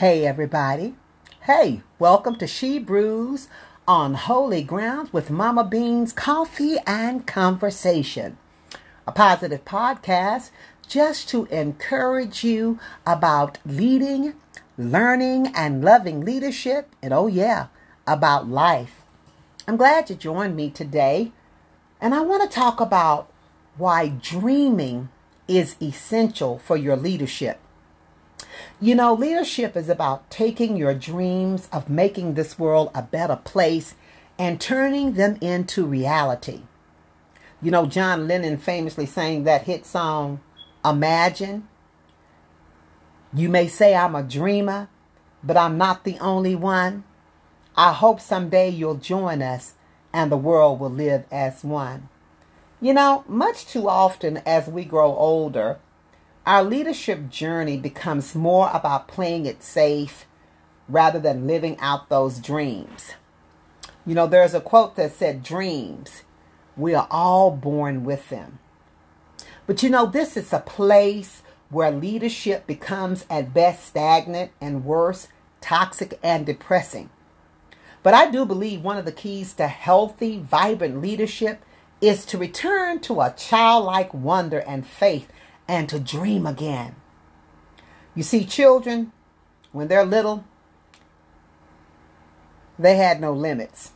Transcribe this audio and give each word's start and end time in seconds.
Hey, 0.00 0.26
everybody. 0.26 0.94
Hey, 1.44 1.80
welcome 1.98 2.36
to 2.36 2.46
She 2.46 2.78
Brews 2.78 3.48
on 3.88 4.12
Holy 4.12 4.62
Grounds 4.62 5.10
with 5.10 5.30
Mama 5.30 5.64
Beans 5.64 6.12
Coffee 6.12 6.76
and 6.86 7.26
Conversation, 7.26 8.36
a 9.06 9.12
positive 9.12 9.64
podcast 9.64 10.50
just 10.86 11.30
to 11.30 11.46
encourage 11.46 12.44
you 12.44 12.78
about 13.06 13.56
leading, 13.64 14.34
learning, 14.76 15.46
and 15.56 15.82
loving 15.82 16.26
leadership, 16.26 16.94
and 17.00 17.14
oh, 17.14 17.26
yeah, 17.26 17.68
about 18.06 18.46
life. 18.46 18.96
I'm 19.66 19.78
glad 19.78 20.10
you 20.10 20.16
joined 20.16 20.56
me 20.56 20.68
today, 20.68 21.32
and 22.02 22.14
I 22.14 22.20
want 22.20 22.42
to 22.42 22.54
talk 22.54 22.80
about 22.80 23.32
why 23.78 24.08
dreaming 24.08 25.08
is 25.48 25.74
essential 25.80 26.58
for 26.58 26.76
your 26.76 26.96
leadership. 26.96 27.60
You 28.80 28.94
know, 28.94 29.14
leadership 29.14 29.76
is 29.76 29.88
about 29.88 30.30
taking 30.30 30.76
your 30.76 30.94
dreams 30.94 31.68
of 31.72 31.90
making 31.90 32.34
this 32.34 32.58
world 32.58 32.90
a 32.94 33.02
better 33.02 33.36
place 33.36 33.94
and 34.38 34.60
turning 34.60 35.14
them 35.14 35.38
into 35.40 35.86
reality. 35.86 36.62
You 37.62 37.70
know, 37.70 37.86
John 37.86 38.28
Lennon 38.28 38.58
famously 38.58 39.06
sang 39.06 39.44
that 39.44 39.62
hit 39.62 39.86
song, 39.86 40.40
Imagine. 40.84 41.66
You 43.32 43.48
may 43.48 43.66
say 43.66 43.94
I'm 43.94 44.14
a 44.14 44.22
dreamer, 44.22 44.88
but 45.42 45.56
I'm 45.56 45.76
not 45.78 46.04
the 46.04 46.18
only 46.18 46.54
one. 46.54 47.04
I 47.76 47.92
hope 47.92 48.20
someday 48.20 48.68
you'll 48.68 48.96
join 48.96 49.42
us 49.42 49.74
and 50.12 50.30
the 50.30 50.36
world 50.36 50.80
will 50.80 50.90
live 50.90 51.24
as 51.30 51.62
one. 51.64 52.08
You 52.80 52.94
know, 52.94 53.24
much 53.26 53.66
too 53.66 53.88
often 53.88 54.38
as 54.46 54.66
we 54.66 54.84
grow 54.84 55.14
older, 55.14 55.78
our 56.46 56.62
leadership 56.62 57.28
journey 57.28 57.76
becomes 57.76 58.34
more 58.36 58.70
about 58.72 59.08
playing 59.08 59.46
it 59.46 59.64
safe 59.64 60.26
rather 60.88 61.18
than 61.18 61.48
living 61.48 61.76
out 61.80 62.08
those 62.08 62.38
dreams. 62.38 63.14
You 64.06 64.14
know, 64.14 64.28
there's 64.28 64.54
a 64.54 64.60
quote 64.60 64.94
that 64.94 65.12
said, 65.12 65.42
Dreams, 65.42 66.22
we 66.76 66.94
are 66.94 67.08
all 67.10 67.50
born 67.50 68.04
with 68.04 68.28
them. 68.28 68.60
But 69.66 69.82
you 69.82 69.90
know, 69.90 70.06
this 70.06 70.36
is 70.36 70.52
a 70.52 70.60
place 70.60 71.42
where 71.68 71.90
leadership 71.90 72.68
becomes 72.68 73.26
at 73.28 73.52
best 73.52 73.84
stagnant 73.84 74.52
and 74.60 74.84
worse, 74.84 75.26
toxic 75.60 76.16
and 76.22 76.46
depressing. 76.46 77.10
But 78.04 78.14
I 78.14 78.30
do 78.30 78.46
believe 78.46 78.82
one 78.82 78.98
of 78.98 79.04
the 79.04 79.10
keys 79.10 79.52
to 79.54 79.66
healthy, 79.66 80.38
vibrant 80.38 81.00
leadership 81.00 81.64
is 82.00 82.24
to 82.26 82.38
return 82.38 83.00
to 83.00 83.20
a 83.20 83.34
childlike 83.36 84.14
wonder 84.14 84.60
and 84.60 84.86
faith 84.86 85.26
and 85.68 85.88
to 85.88 85.98
dream 85.98 86.46
again. 86.46 86.96
You 88.14 88.22
see, 88.22 88.44
children, 88.44 89.12
when 89.72 89.88
they're 89.88 90.04
little, 90.04 90.44
they 92.78 92.96
had 92.96 93.20
no 93.20 93.32
limits. 93.32 93.92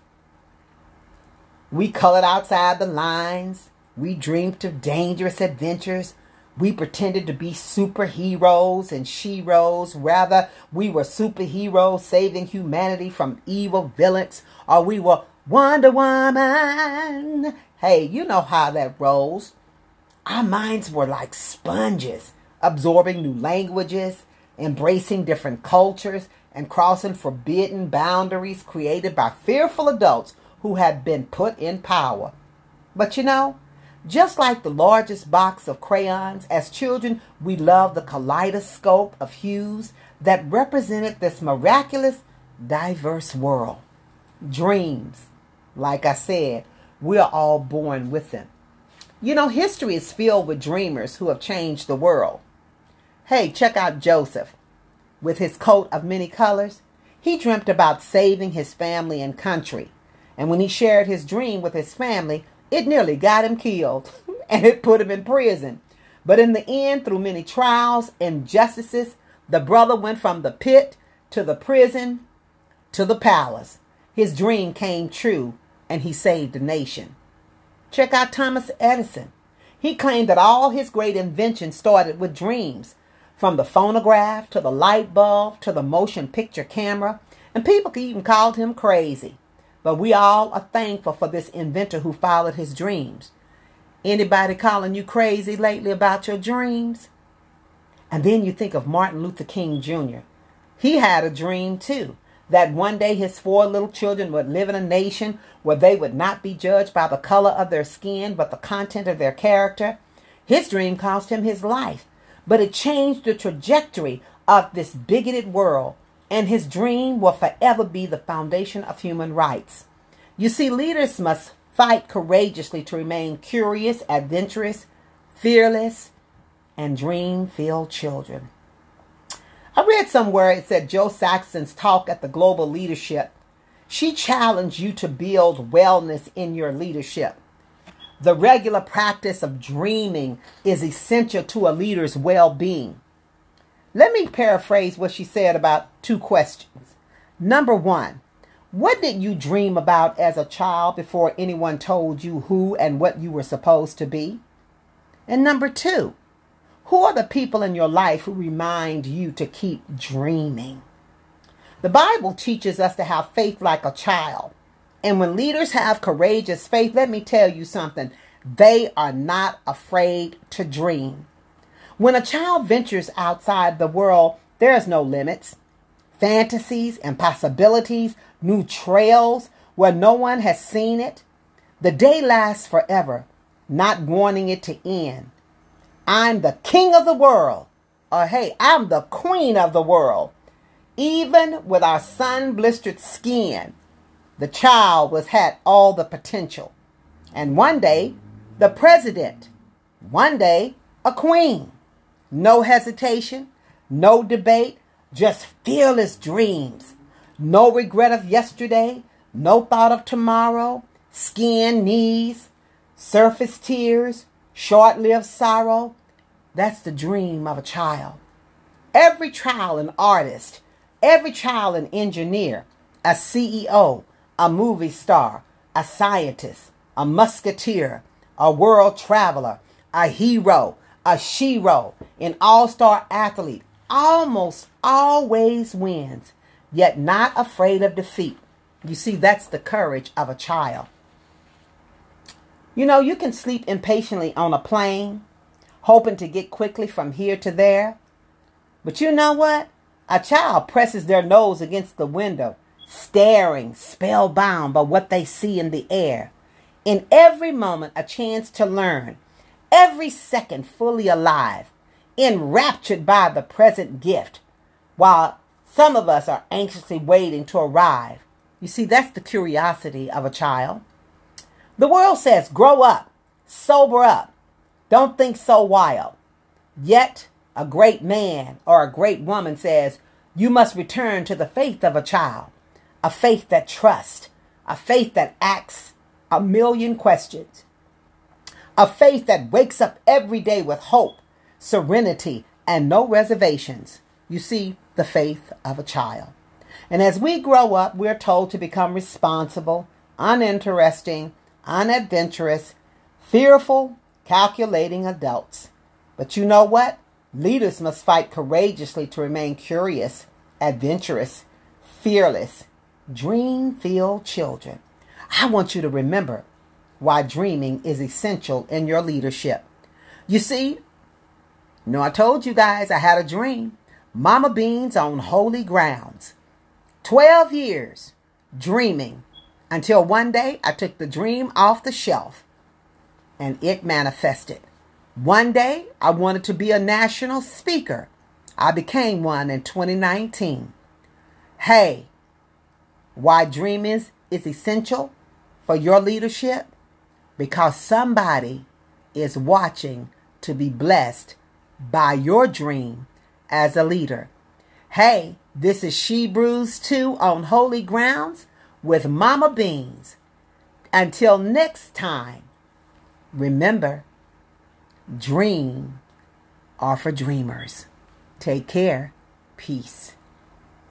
We 1.72 1.90
colored 1.90 2.24
outside 2.24 2.78
the 2.78 2.86
lines. 2.86 3.70
We 3.96 4.14
dreamed 4.14 4.64
of 4.64 4.80
dangerous 4.80 5.40
adventures. 5.40 6.14
We 6.58 6.72
pretended 6.72 7.26
to 7.26 7.32
be 7.32 7.52
superheroes 7.52 8.92
and 8.92 9.06
sheroes. 9.06 9.92
Rather, 9.96 10.48
we 10.72 10.90
were 10.90 11.02
superheroes 11.04 12.00
saving 12.00 12.48
humanity 12.48 13.08
from 13.08 13.40
evil 13.46 13.92
villains, 13.96 14.42
or 14.68 14.82
we 14.84 14.98
were 14.98 15.22
Wonder 15.46 15.90
Woman. 15.90 17.54
Hey, 17.78 18.04
you 18.04 18.24
know 18.24 18.42
how 18.42 18.70
that 18.72 18.96
rolls. 18.98 19.54
Our 20.30 20.44
minds 20.44 20.92
were 20.92 21.08
like 21.08 21.34
sponges, 21.34 22.34
absorbing 22.62 23.20
new 23.20 23.34
languages, 23.34 24.22
embracing 24.56 25.24
different 25.24 25.64
cultures, 25.64 26.28
and 26.52 26.70
crossing 26.70 27.14
forbidden 27.14 27.88
boundaries 27.88 28.62
created 28.62 29.16
by 29.16 29.32
fearful 29.44 29.88
adults 29.88 30.36
who 30.62 30.76
had 30.76 31.04
been 31.04 31.26
put 31.26 31.58
in 31.58 31.82
power. 31.82 32.30
But 32.94 33.16
you 33.16 33.24
know, 33.24 33.58
just 34.06 34.38
like 34.38 34.62
the 34.62 34.70
largest 34.70 35.32
box 35.32 35.66
of 35.66 35.80
crayons, 35.80 36.46
as 36.48 36.70
children, 36.70 37.20
we 37.40 37.56
loved 37.56 37.96
the 37.96 38.02
kaleidoscope 38.02 39.16
of 39.18 39.32
hues 39.32 39.92
that 40.20 40.48
represented 40.48 41.18
this 41.18 41.42
miraculous, 41.42 42.18
diverse 42.64 43.34
world. 43.34 43.78
Dreams, 44.48 45.26
like 45.74 46.06
I 46.06 46.14
said, 46.14 46.66
we 47.00 47.18
are 47.18 47.30
all 47.32 47.58
born 47.58 48.12
with 48.12 48.30
them. 48.30 48.46
You 49.22 49.34
know, 49.34 49.48
history 49.48 49.96
is 49.96 50.14
filled 50.14 50.46
with 50.46 50.62
dreamers 50.62 51.16
who 51.16 51.28
have 51.28 51.40
changed 51.40 51.86
the 51.86 51.94
world. 51.94 52.40
Hey, 53.26 53.50
check 53.50 53.76
out 53.76 53.98
Joseph. 53.98 54.54
With 55.20 55.36
his 55.36 55.58
coat 55.58 55.90
of 55.92 56.04
many 56.04 56.26
colors, 56.26 56.80
he 57.20 57.36
dreamt 57.36 57.68
about 57.68 58.02
saving 58.02 58.52
his 58.52 58.72
family 58.72 59.20
and 59.20 59.36
country. 59.36 59.90
And 60.38 60.48
when 60.48 60.60
he 60.60 60.68
shared 60.68 61.06
his 61.06 61.26
dream 61.26 61.60
with 61.60 61.74
his 61.74 61.92
family, 61.92 62.46
it 62.70 62.86
nearly 62.86 63.14
got 63.14 63.44
him 63.44 63.56
killed 63.56 64.10
and 64.48 64.64
it 64.64 64.82
put 64.82 65.02
him 65.02 65.10
in 65.10 65.22
prison. 65.22 65.82
But 66.24 66.38
in 66.38 66.54
the 66.54 66.66
end, 66.66 67.04
through 67.04 67.18
many 67.18 67.42
trials 67.42 68.12
and 68.18 68.48
justices, 68.48 69.16
the 69.46 69.60
brother 69.60 69.96
went 69.96 70.18
from 70.18 70.40
the 70.40 70.50
pit 70.50 70.96
to 71.28 71.44
the 71.44 71.54
prison 71.54 72.20
to 72.92 73.04
the 73.04 73.16
palace. 73.16 73.80
His 74.14 74.34
dream 74.34 74.72
came 74.72 75.10
true 75.10 75.58
and 75.90 76.00
he 76.00 76.14
saved 76.14 76.54
the 76.54 76.60
nation. 76.60 77.16
Check 77.90 78.14
out 78.14 78.32
Thomas 78.32 78.70
Edison. 78.78 79.32
He 79.78 79.96
claimed 79.96 80.28
that 80.28 80.38
all 80.38 80.70
his 80.70 80.90
great 80.90 81.16
inventions 81.16 81.74
started 81.74 82.20
with 82.20 82.36
dreams, 82.36 82.94
from 83.36 83.56
the 83.56 83.64
phonograph 83.64 84.48
to 84.50 84.60
the 84.60 84.70
light 84.70 85.12
bulb 85.12 85.60
to 85.60 85.72
the 85.72 85.82
motion 85.82 86.28
picture 86.28 86.62
camera, 86.62 87.18
and 87.54 87.64
people 87.64 87.90
even 87.96 88.22
called 88.22 88.56
him 88.56 88.74
crazy. 88.74 89.36
But 89.82 89.96
we 89.96 90.12
all 90.12 90.52
are 90.52 90.68
thankful 90.72 91.14
for 91.14 91.26
this 91.26 91.48
inventor 91.48 92.00
who 92.00 92.12
followed 92.12 92.54
his 92.54 92.74
dreams. 92.74 93.32
Anybody 94.04 94.54
calling 94.54 94.94
you 94.94 95.02
crazy 95.02 95.56
lately 95.56 95.90
about 95.90 96.28
your 96.28 96.38
dreams? 96.38 97.08
And 98.10 98.22
then 98.22 98.44
you 98.44 98.52
think 98.52 98.74
of 98.74 98.86
Martin 98.86 99.22
Luther 99.22 99.44
King 99.44 99.80
Jr. 99.80 100.20
He 100.78 100.96
had 100.96 101.24
a 101.24 101.30
dream 101.30 101.78
too 101.78 102.16
that 102.50 102.72
one 102.72 102.98
day 102.98 103.14
his 103.14 103.38
four 103.38 103.66
little 103.66 103.90
children 103.90 104.32
would 104.32 104.48
live 104.48 104.68
in 104.68 104.74
a 104.74 104.80
nation 104.80 105.38
where 105.62 105.76
they 105.76 105.96
would 105.96 106.14
not 106.14 106.42
be 106.42 106.54
judged 106.54 106.92
by 106.92 107.08
the 107.08 107.16
color 107.16 107.50
of 107.50 107.70
their 107.70 107.84
skin, 107.84 108.34
but 108.34 108.50
the 108.50 108.56
content 108.56 109.08
of 109.08 109.18
their 109.18 109.32
character. 109.32 109.98
His 110.44 110.68
dream 110.68 110.96
cost 110.96 111.30
him 111.30 111.44
his 111.44 111.62
life, 111.62 112.06
but 112.46 112.60
it 112.60 112.72
changed 112.72 113.24
the 113.24 113.34
trajectory 113.34 114.22
of 114.48 114.70
this 114.74 114.94
bigoted 114.94 115.52
world, 115.52 115.94
and 116.28 116.48
his 116.48 116.66
dream 116.66 117.20
will 117.20 117.32
forever 117.32 117.84
be 117.84 118.06
the 118.06 118.18
foundation 118.18 118.82
of 118.84 119.00
human 119.00 119.34
rights. 119.34 119.84
You 120.36 120.48
see, 120.48 120.70
leaders 120.70 121.20
must 121.20 121.52
fight 121.72 122.08
courageously 122.08 122.82
to 122.84 122.96
remain 122.96 123.36
curious, 123.36 124.02
adventurous, 124.08 124.86
fearless, 125.34 126.10
and 126.76 126.96
dream 126.96 127.46
filled 127.46 127.90
children. 127.90 128.48
Read 130.00 130.08
somewhere 130.08 130.50
it 130.52 130.66
said 130.66 130.88
Jo 130.88 131.10
Saxton's 131.10 131.74
talk 131.74 132.08
at 132.08 132.22
the 132.22 132.28
Global 132.28 132.66
Leadership. 132.66 133.32
She 133.86 134.14
challenged 134.14 134.78
you 134.78 134.94
to 134.94 135.06
build 135.06 135.72
wellness 135.72 136.30
in 136.34 136.54
your 136.54 136.72
leadership. 136.72 137.36
The 138.18 138.34
regular 138.34 138.80
practice 138.80 139.42
of 139.42 139.60
dreaming 139.60 140.38
is 140.64 140.82
essential 140.82 141.42
to 141.42 141.68
a 141.68 141.76
leader's 141.76 142.16
well 142.16 142.48
being. 142.48 142.98
Let 143.92 144.14
me 144.14 144.26
paraphrase 144.26 144.96
what 144.96 145.10
she 145.10 145.22
said 145.22 145.54
about 145.54 145.90
two 146.00 146.18
questions. 146.18 146.94
Number 147.38 147.74
one, 147.74 148.22
what 148.70 149.02
did 149.02 149.22
you 149.22 149.34
dream 149.34 149.76
about 149.76 150.18
as 150.18 150.38
a 150.38 150.46
child 150.46 150.96
before 150.96 151.34
anyone 151.36 151.78
told 151.78 152.24
you 152.24 152.40
who 152.48 152.74
and 152.76 152.98
what 152.98 153.20
you 153.20 153.30
were 153.30 153.42
supposed 153.42 153.98
to 153.98 154.06
be? 154.06 154.40
And 155.28 155.44
number 155.44 155.68
two, 155.68 156.14
who 156.90 157.04
are 157.04 157.14
the 157.14 157.22
people 157.22 157.62
in 157.62 157.76
your 157.76 157.88
life 157.88 158.22
who 158.22 158.32
remind 158.32 159.06
you 159.06 159.30
to 159.30 159.46
keep 159.46 159.80
dreaming? 159.96 160.82
The 161.82 161.88
Bible 161.88 162.34
teaches 162.34 162.80
us 162.80 162.96
to 162.96 163.04
have 163.04 163.30
faith 163.30 163.62
like 163.62 163.84
a 163.84 163.92
child. 163.92 164.50
And 165.04 165.20
when 165.20 165.36
leaders 165.36 165.70
have 165.70 166.00
courageous 166.00 166.66
faith, 166.66 166.96
let 166.96 167.08
me 167.08 167.20
tell 167.20 167.48
you 167.48 167.64
something, 167.64 168.10
they 168.44 168.90
are 168.96 169.12
not 169.12 169.60
afraid 169.68 170.36
to 170.50 170.64
dream. 170.64 171.26
When 171.96 172.16
a 172.16 172.26
child 172.26 172.66
ventures 172.66 173.08
outside 173.16 173.78
the 173.78 173.86
world, 173.86 174.34
there's 174.58 174.88
no 174.88 175.00
limits. 175.00 175.54
Fantasies 176.18 176.98
and 176.98 177.16
possibilities, 177.16 178.16
new 178.42 178.64
trails 178.64 179.48
where 179.76 179.92
no 179.92 180.14
one 180.14 180.40
has 180.40 180.62
seen 180.62 181.00
it. 181.00 181.22
The 181.80 181.92
day 181.92 182.20
lasts 182.20 182.66
forever, 182.66 183.26
not 183.68 184.00
wanting 184.00 184.48
it 184.48 184.64
to 184.64 184.76
end. 184.84 185.30
I'm 186.12 186.40
the 186.40 186.58
king 186.64 186.92
of 186.92 187.04
the 187.04 187.14
world. 187.14 187.68
Or 188.10 188.26
hey, 188.26 188.56
I'm 188.58 188.88
the 188.88 189.02
queen 189.02 189.56
of 189.56 189.72
the 189.72 189.80
world. 189.80 190.32
Even 190.96 191.64
with 191.64 191.84
our 191.84 192.00
sun 192.00 192.54
blistered 192.54 192.98
skin, 192.98 193.74
the 194.36 194.48
child 194.48 195.12
was 195.12 195.28
had 195.28 195.58
all 195.64 195.92
the 195.92 196.02
potential. 196.02 196.72
And 197.32 197.56
one 197.56 197.78
day, 197.78 198.14
the 198.58 198.68
president. 198.68 199.50
One 200.10 200.36
day, 200.36 200.74
a 201.04 201.12
queen. 201.12 201.70
No 202.28 202.62
hesitation, 202.62 203.46
no 203.88 204.24
debate, 204.24 204.78
just 205.14 205.46
fearless 205.62 206.16
dreams. 206.16 206.96
No 207.38 207.70
regret 207.70 208.10
of 208.10 208.24
yesterday, 208.24 209.04
no 209.32 209.64
thought 209.64 209.92
of 209.92 210.04
tomorrow, 210.04 210.82
skin, 211.12 211.84
knees, 211.84 212.48
surface 212.96 213.58
tears, 213.58 214.26
short 214.52 214.98
lived 214.98 215.24
sorrow. 215.24 215.94
That's 216.54 216.80
the 216.80 216.92
dream 216.92 217.46
of 217.46 217.58
a 217.58 217.62
child. 217.62 218.14
Every 218.92 219.30
child 219.30 219.78
an 219.80 219.94
artist, 219.98 220.60
every 221.02 221.32
child 221.32 221.76
an 221.76 221.88
engineer, 221.92 222.64
a 223.04 223.10
CEO, 223.10 224.04
a 224.38 224.48
movie 224.48 224.90
star, 224.90 225.42
a 225.76 225.84
scientist, 225.84 226.72
a 226.96 227.06
musketeer, 227.06 228.02
a 228.36 228.50
world 228.50 228.96
traveler, 228.96 229.60
a 229.94 230.08
hero, 230.08 230.76
a 231.06 231.14
shero, 231.14 231.94
an 232.18 232.36
all 232.40 232.66
star 232.66 233.06
athlete, 233.10 233.62
almost 233.88 234.66
always 234.82 235.74
wins, 235.74 236.32
yet 236.72 236.98
not 236.98 237.32
afraid 237.36 237.82
of 237.82 237.94
defeat. 237.94 238.38
You 238.84 238.94
see, 238.94 239.14
that's 239.14 239.46
the 239.46 239.58
courage 239.58 240.10
of 240.16 240.28
a 240.28 240.34
child. 240.34 240.86
You 242.74 242.86
know, 242.86 243.00
you 243.00 243.14
can 243.14 243.32
sleep 243.32 243.64
impatiently 243.68 244.34
on 244.36 244.54
a 244.54 244.58
plane, 244.58 245.24
hoping 245.82 246.16
to 246.16 246.28
get 246.28 246.50
quickly 246.50 246.86
from 246.86 247.12
here 247.12 247.36
to 247.36 247.50
there. 247.50 247.98
But 248.84 249.00
you 249.00 249.12
know 249.12 249.32
what? 249.32 249.68
A 250.08 250.18
child 250.18 250.68
presses 250.68 251.06
their 251.06 251.22
nose 251.22 251.60
against 251.60 251.96
the 251.96 252.06
window, 252.06 252.56
staring, 252.86 253.74
spellbound 253.74 254.74
by 254.74 254.80
what 254.82 255.10
they 255.10 255.24
see 255.24 255.60
in 255.60 255.70
the 255.70 255.86
air. 255.90 256.32
In 256.84 257.06
every 257.10 257.52
moment, 257.52 257.92
a 257.94 258.02
chance 258.02 258.50
to 258.52 258.66
learn. 258.66 259.16
Every 259.70 260.10
second, 260.10 260.66
fully 260.66 261.06
alive, 261.06 261.66
enraptured 262.18 263.06
by 263.06 263.28
the 263.28 263.42
present 263.42 264.00
gift, 264.00 264.40
while 264.96 265.38
some 265.70 265.94
of 265.94 266.08
us 266.08 266.28
are 266.28 266.42
anxiously 266.50 266.98
waiting 266.98 267.44
to 267.46 267.58
arrive. 267.58 268.18
You 268.60 268.68
see, 268.68 268.84
that's 268.84 269.12
the 269.12 269.20
curiosity 269.20 270.10
of 270.10 270.24
a 270.24 270.30
child. 270.30 270.80
The 271.78 271.88
world 271.88 272.18
says, 272.18 272.48
grow 272.48 272.82
up, 272.82 273.10
sober 273.46 274.02
up, 274.02 274.29
don't 274.90 275.16
think 275.16 275.36
so 275.36 275.62
wild. 275.62 276.14
Yet, 276.82 277.28
a 277.56 277.64
great 277.64 278.02
man 278.02 278.58
or 278.66 278.82
a 278.82 278.92
great 278.92 279.20
woman 279.20 279.56
says, 279.56 279.98
you 280.36 280.50
must 280.50 280.76
return 280.76 281.24
to 281.24 281.34
the 281.34 281.46
faith 281.46 281.82
of 281.82 281.96
a 281.96 282.02
child, 282.02 282.46
a 283.02 283.10
faith 283.10 283.48
that 283.48 283.66
trusts, 283.66 284.28
a 284.66 284.76
faith 284.76 285.14
that 285.14 285.36
asks 285.40 285.94
a 286.30 286.40
million 286.40 286.96
questions, 286.96 287.64
a 288.76 288.86
faith 288.86 289.26
that 289.26 289.50
wakes 289.50 289.80
up 289.80 289.98
every 290.06 290.40
day 290.40 290.62
with 290.62 290.78
hope, 290.78 291.18
serenity, 291.58 292.44
and 292.66 292.88
no 292.88 293.06
reservations. 293.06 294.00
You 294.28 294.38
see, 294.38 294.76
the 294.94 295.04
faith 295.04 295.52
of 295.64 295.78
a 295.78 295.82
child. 295.82 296.28
And 296.88 297.02
as 297.02 297.18
we 297.18 297.40
grow 297.40 297.74
up, 297.74 297.96
we're 297.96 298.18
told 298.18 298.50
to 298.50 298.58
become 298.58 298.94
responsible, 298.94 299.88
uninteresting, 300.18 301.32
unadventurous, 301.64 302.74
fearful, 303.20 303.96
calculating 304.30 305.08
adults. 305.08 305.70
But 306.16 306.36
you 306.36 306.44
know 306.44 306.62
what? 306.62 307.00
Leaders 307.34 307.80
must 307.80 308.04
fight 308.04 308.30
courageously 308.30 309.08
to 309.08 309.20
remain 309.20 309.56
curious, 309.56 310.26
adventurous, 310.60 311.44
fearless, 312.00 312.62
dream 313.12 313.74
filled 313.74 314.24
children. 314.24 314.78
I 315.40 315.46
want 315.46 315.74
you 315.74 315.82
to 315.82 315.88
remember 315.88 316.44
why 317.00 317.22
dreaming 317.22 317.80
is 317.82 318.00
essential 318.00 318.68
in 318.70 318.86
your 318.86 319.02
leadership. 319.02 319.64
You 320.28 320.38
see, 320.38 320.68
you 320.68 320.80
know, 321.84 322.00
I 322.00 322.10
told 322.10 322.46
you 322.46 322.54
guys 322.54 322.92
I 322.92 322.98
had 322.98 323.18
a 323.18 323.28
dream. 323.28 323.78
Mama 324.14 324.50
Beans 324.50 324.94
on 324.94 325.18
holy 325.18 325.64
grounds. 325.64 326.34
12 327.02 327.52
years 327.52 328.12
dreaming 328.56 329.24
until 329.72 330.04
one 330.04 330.30
day 330.30 330.60
I 330.62 330.70
took 330.70 330.98
the 330.98 331.08
dream 331.08 331.50
off 331.56 331.82
the 331.82 331.90
shelf 331.90 332.44
and 333.40 333.62
it 333.64 333.82
manifested. 333.82 334.60
One 335.16 335.50
day, 335.50 335.86
I 336.00 336.10
wanted 336.10 336.44
to 336.44 336.54
be 336.54 336.70
a 336.70 336.78
national 336.78 337.40
speaker. 337.40 338.08
I 338.56 338.70
became 338.70 339.22
one 339.22 339.50
in 339.50 339.62
2019. 339.62 340.72
Hey, 341.60 342.06
why 343.14 343.46
dreaming 343.46 343.92
is, 343.92 344.12
is 344.30 344.46
essential 344.46 345.10
for 345.66 345.74
your 345.74 346.00
leadership? 346.00 346.66
Because 347.38 347.76
somebody 347.76 348.66
is 349.14 349.36
watching 349.36 350.10
to 350.42 350.54
be 350.54 350.68
blessed 350.68 351.34
by 351.80 352.12
your 352.12 352.46
dream 352.46 353.06
as 353.48 353.76
a 353.76 353.84
leader. 353.84 354.28
Hey, 354.90 355.36
this 355.54 355.82
is 355.82 355.96
She 355.96 356.26
Brews 356.26 356.78
2 356.78 357.16
on 357.16 357.44
Holy 357.44 357.82
Grounds 357.82 358.46
with 358.82 359.08
Mama 359.08 359.50
Beans. 359.50 360.16
Until 360.92 361.38
next 361.38 361.94
time, 361.94 362.42
remember 363.32 364.04
Dream 365.18 366.00
are 366.78 366.96
for 366.96 367.10
dreamers. 367.10 367.86
Take 368.38 368.68
care. 368.68 369.12
Peace. 369.56 370.14